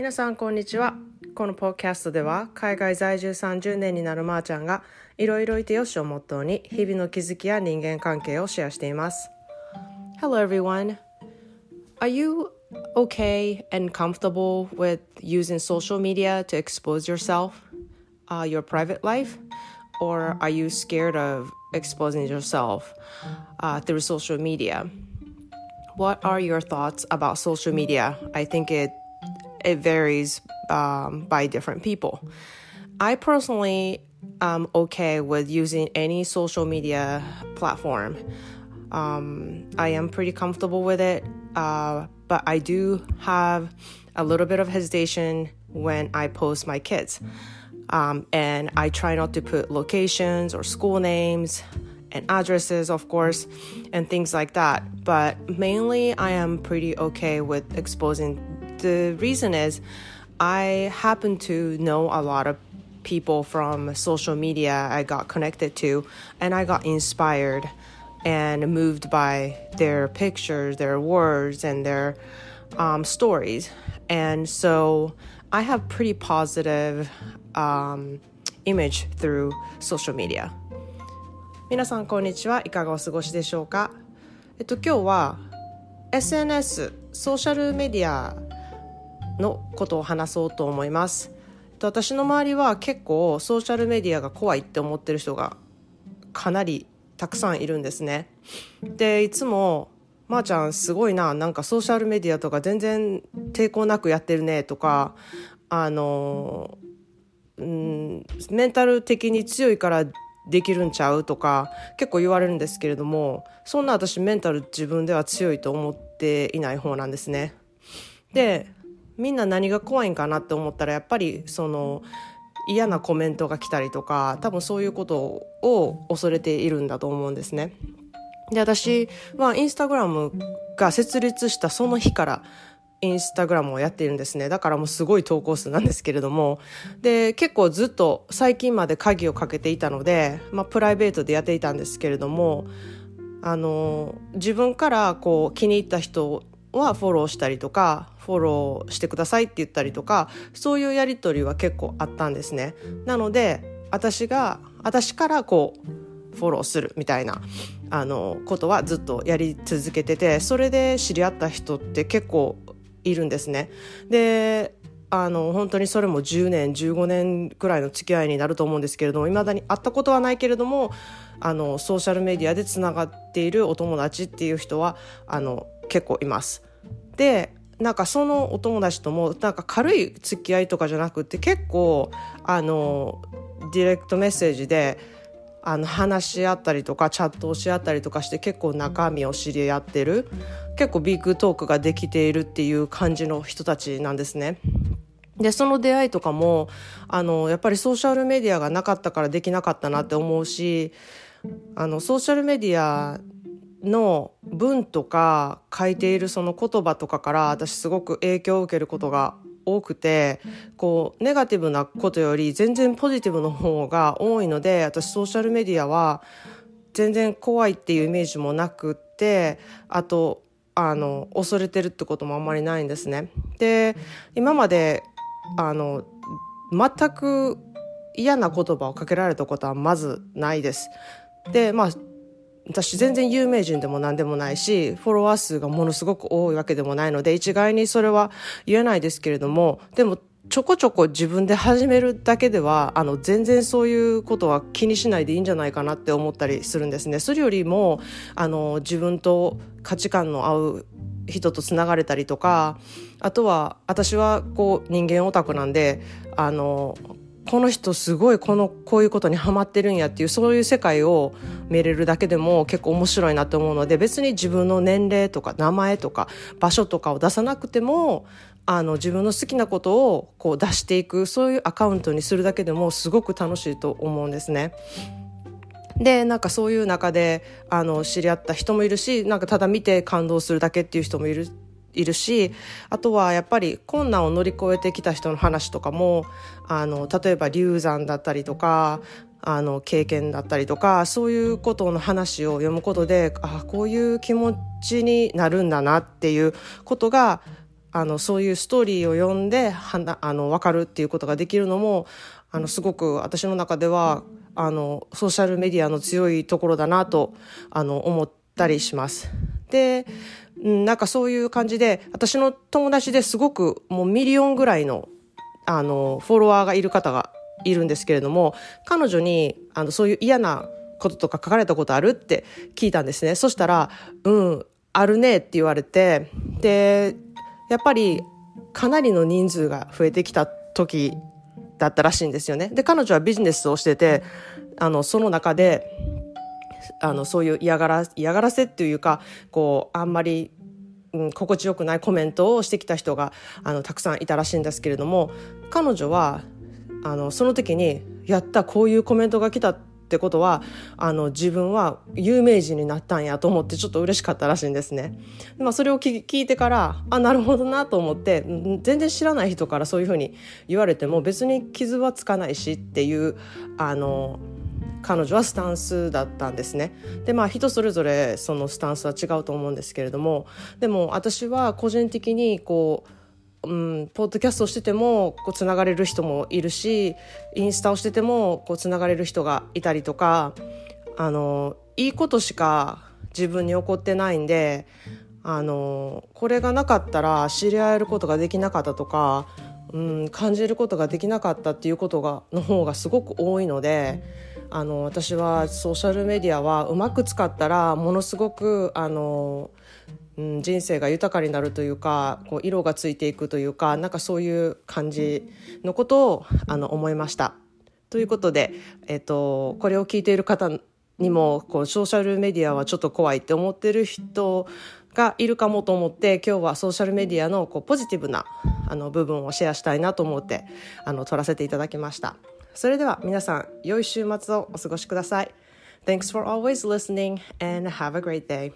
[0.00, 0.94] 皆さんこんにちは
[1.34, 4.82] このポッキャストでは海外在住30年になるまーちゃんが
[5.18, 9.28] いろいろいてよしをモットーに日々の気づきや人間関係をシェアしています
[10.18, 10.96] Hello everyone
[12.00, 12.50] Are you
[12.96, 17.60] okay and comfortable with using social media to expose yourself,
[18.28, 19.36] uh, your private life?
[20.00, 22.94] Or are you scared of exposing yourself
[23.62, 24.88] uh, through social media?
[25.96, 28.16] What are your thoughts about social media?
[28.34, 28.92] I think it
[29.64, 32.28] it varies um, by different people.
[33.00, 34.02] I personally
[34.40, 37.22] am okay with using any social media
[37.56, 38.16] platform.
[38.92, 41.24] Um, I am pretty comfortable with it,
[41.56, 43.74] uh, but I do have
[44.16, 47.20] a little bit of hesitation when I post my kids.
[47.90, 51.62] Um, and I try not to put locations or school names
[52.12, 53.46] and addresses, of course,
[53.92, 55.04] and things like that.
[55.04, 58.49] But mainly, I am pretty okay with exposing
[58.79, 59.81] The reason is
[60.39, 62.57] I happen to know a lot of
[63.03, 66.05] people from social media I got connected to,
[66.41, 67.69] and I got inspired
[68.25, 72.17] and moved by their pictures, their words, and their
[72.77, 73.69] um, stories.
[74.09, 75.13] And so
[75.51, 77.09] I have pretty positive
[77.53, 78.19] um,
[78.65, 80.51] image through social media.
[81.67, 83.89] 皆さんこんにちはいかがお過ごしでしょうか
[84.59, 85.37] えっと今日は
[86.11, 88.35] SNS ソーシャルメディア
[89.40, 91.32] のことを話そうと思います
[91.82, 95.56] 私の周りは結構ソーシャルメディアが怖いって思ってる人が
[96.32, 98.28] かなりたくさんいるんですね
[98.82, 99.90] でいつも
[100.28, 105.14] 「まー、あ、ちゃんすごいななんかソーシャルメディアとか全然抵抗なくやってるね」とか
[105.68, 106.78] あの
[107.56, 110.04] うんメンタル的に強いから
[110.48, 117.54] できるんちゃうとか結構言われるんですけれどもそんな私メンタル自分では強いと思っていない方なんですね。
[118.32, 118.66] で
[119.20, 122.02] みんな何が怖いんかなって思ったらやっぱりその
[122.68, 125.18] 嫌なコメントが来たりとか多分そういうこと
[125.62, 127.72] を恐れているんだと思うんですね。
[128.50, 130.32] で私はインスタグラム
[130.76, 132.42] が設立したその日から
[133.02, 134.48] インスタグラムをやっているんですね。
[134.48, 136.58] だからもうすごい投稿数なんですけれども。
[137.00, 142.66] で、結構ずっと最近まで鍵をかけていたので、まあプライベートでやっていたんですけれども、
[143.42, 146.42] あの、自分からこう気に入った人
[146.72, 152.74] はフォローしたりとか、フォローしてくださいって言ったりとか、そういうやりとりは結構あったんですね。
[153.06, 157.42] なので、私が、私からこう、フォローするみたいな
[157.90, 162.56] あのことはずっとやり続けててそれで知り合った人って結構
[163.04, 163.70] いるんですね。
[164.08, 164.74] で
[165.12, 170.92] あの本当にそれも10年15年くらいの付き合いになると思うんですけれどもいまだに会ったことはないけれども
[171.40, 176.64] あのソーシャルメディアでつながっているお友達っていう人はあの結構います。
[177.16, 182.10] でなんかそのお友達ともなんか軽い付き合いとかじゃなくて結構
[182.44, 183.22] あの
[183.72, 184.98] ディレクトメッセージで
[185.62, 190.28] あの話し合ったりとかチャットをし合ったりとかして結構中身を知り合ってる
[190.76, 194.58] 結構ビッグトークができているっていう感じの人たちなんですね。
[195.36, 196.68] でその出会いとかも
[197.08, 200.92] あのやっぱりソーシャルメディアがなかったからできなかったなって思うし
[201.74, 203.18] あのソーシャルメディア
[203.82, 210.40] の文とか書いているその言葉とかから私すごく影響を受けることが多くて
[210.76, 216.22] こうネガティブなことより全然ポジティブの方が多いので私ソーシャルメディアは
[216.92, 219.58] 全然怖いっていうイメージもなくって
[219.88, 220.42] あと
[220.74, 223.30] あの恐れてるってこともあんまりないんですね。
[223.58, 223.96] で
[224.34, 225.02] 今まで
[225.58, 226.04] あの
[226.72, 227.58] 全く
[228.16, 230.88] 嫌な言葉をかけられたことはまずないです。
[231.52, 231.90] でまあ
[232.70, 238.30] 私全然有名人でも何でもないしフォロワー数がものすごく多いわけでもないので一概にそれは
[238.64, 247.20] 言えないですけれどもでもちょこちょこ自分で始めるだけではあの全然そういうことは気にしないでいいんじゃないかなって思ったりするんですね。
[247.20, 248.00] それよりも
[248.34, 250.86] あの自分と価値観の合う
[251.28, 252.78] 人とつながれたりとか
[253.20, 256.02] あとは私はこう人間オタクなんで
[256.36, 256.96] あの
[257.48, 261.32] この人すごいこのこういうことにハマってるんやっていうそういう世界を
[261.70, 266.28] 見れるだけでも結構面白いなと思うので別に自分の年齢とか名前とか
[266.58, 268.26] 場所とかを出さなくても
[268.66, 274.74] あの自分の好きなことをこう出していくそういうアカウントにするだけでもすごく楽しいと思うんですね。
[275.96, 281.48] でなんかそういう中であの知り合った人もいるしなんかただ見て感動するだけっていう人もいる
[281.92, 282.52] いるし
[282.88, 286.24] あとはやっぱり困難を乗り越えてきた人の話とかも
[286.68, 289.00] あの例えば流産だったりとか
[289.42, 296.54] あの経験だったりとかそういうことの話を読むことであこういう気持ちになるんだなっていう
[296.84, 297.40] ことが
[297.92, 302.06] あのそういうストーリーを読んではなあの分かるっていうことができるのも
[302.50, 304.22] あのすごく私の中では
[304.54, 307.34] あのソーシャルメディアの強いところだなと
[307.70, 309.30] あの思ったりします。
[309.70, 310.06] で、
[310.56, 315.08] なんかそういう感じで私の友達ですごくもうミリオンぐらいの
[315.66, 317.32] あのフォロワーがいる方が
[317.64, 318.54] いるんですけれども
[318.84, 320.68] 彼女にあのそういう嫌な
[321.00, 322.44] こととか書かれたことあるって
[322.76, 323.34] 聞いたんですね。
[323.34, 323.90] そしたら、
[324.22, 326.30] うん、あるねって言われて、
[326.60, 327.16] で、
[327.70, 328.22] やっぱり
[328.72, 331.12] かなりの人数が増えてきた時
[331.78, 332.68] だったらしいんですよね。
[332.68, 334.22] で、彼女はビジネスをしてて、
[334.78, 335.90] あの、その中で、
[337.00, 339.20] あの、そういう嫌がら、嫌がらせっていうか、
[339.50, 340.50] こう、あんまり、
[341.12, 343.32] うん、心地よくないコメントをしてきた人が、
[343.64, 345.30] あの、たくさんいたらしいんですけれども、
[345.70, 346.42] 彼女は、
[347.04, 349.74] あの、その時に、やった、こういうコメントが来た
[350.10, 350.62] ってことは
[350.96, 355.20] あの自分は有名人になったんやと思ってちょっと嬉しかったらしいんですね。
[355.56, 358.44] まあ、それを聞いてからあなるほどなと思って
[358.82, 360.34] 全然知らない人からそういうふうに
[360.66, 363.36] 言われても別に傷はつかないしっていう
[363.78, 364.40] あの
[365.02, 366.92] 彼女はスタンスだったんですね。
[367.24, 370.46] でまあ人それぞれそのスタンスは違うと思うんですけれども
[370.80, 373.19] でも私は個人的にこう
[373.62, 377.14] うん、ポッドキャストをしててもこうつながれる人もいるし
[377.54, 380.54] インスタをしててもこうつながれる人がいたりとか
[381.18, 384.86] あのいいことしか自分に起こってないんで
[385.42, 389.46] あのこれがなかったら知り合えることができなかったとか、
[389.92, 394.22] うん、感じることができなかったっていうことがの方がすごく多いので
[394.70, 399.70] あの私はソーシャルメディアはうまく使ったらものすごくあの
[400.40, 405.52] うん、人生が豊かになるというかこう色がついていくというかなんかそういう感じ
[405.84, 407.52] のことをあの思いました。
[408.08, 408.72] ということで、
[409.06, 410.70] えっと、これを聞いている方
[411.18, 414.66] にもこうソーシャルメディアはちょっと怖いって思ってる人
[415.14, 418.46] がいるかもと思って今日はソーシャルメディアのこうポジティブな
[418.88, 420.64] あの部分をシェアしたいなと思って
[421.04, 422.36] あの撮らせていただきました。
[422.74, 425.54] それでは皆さん良い週末をお過ごしください。
[426.06, 428.72] Thanks for always listening and have a great day.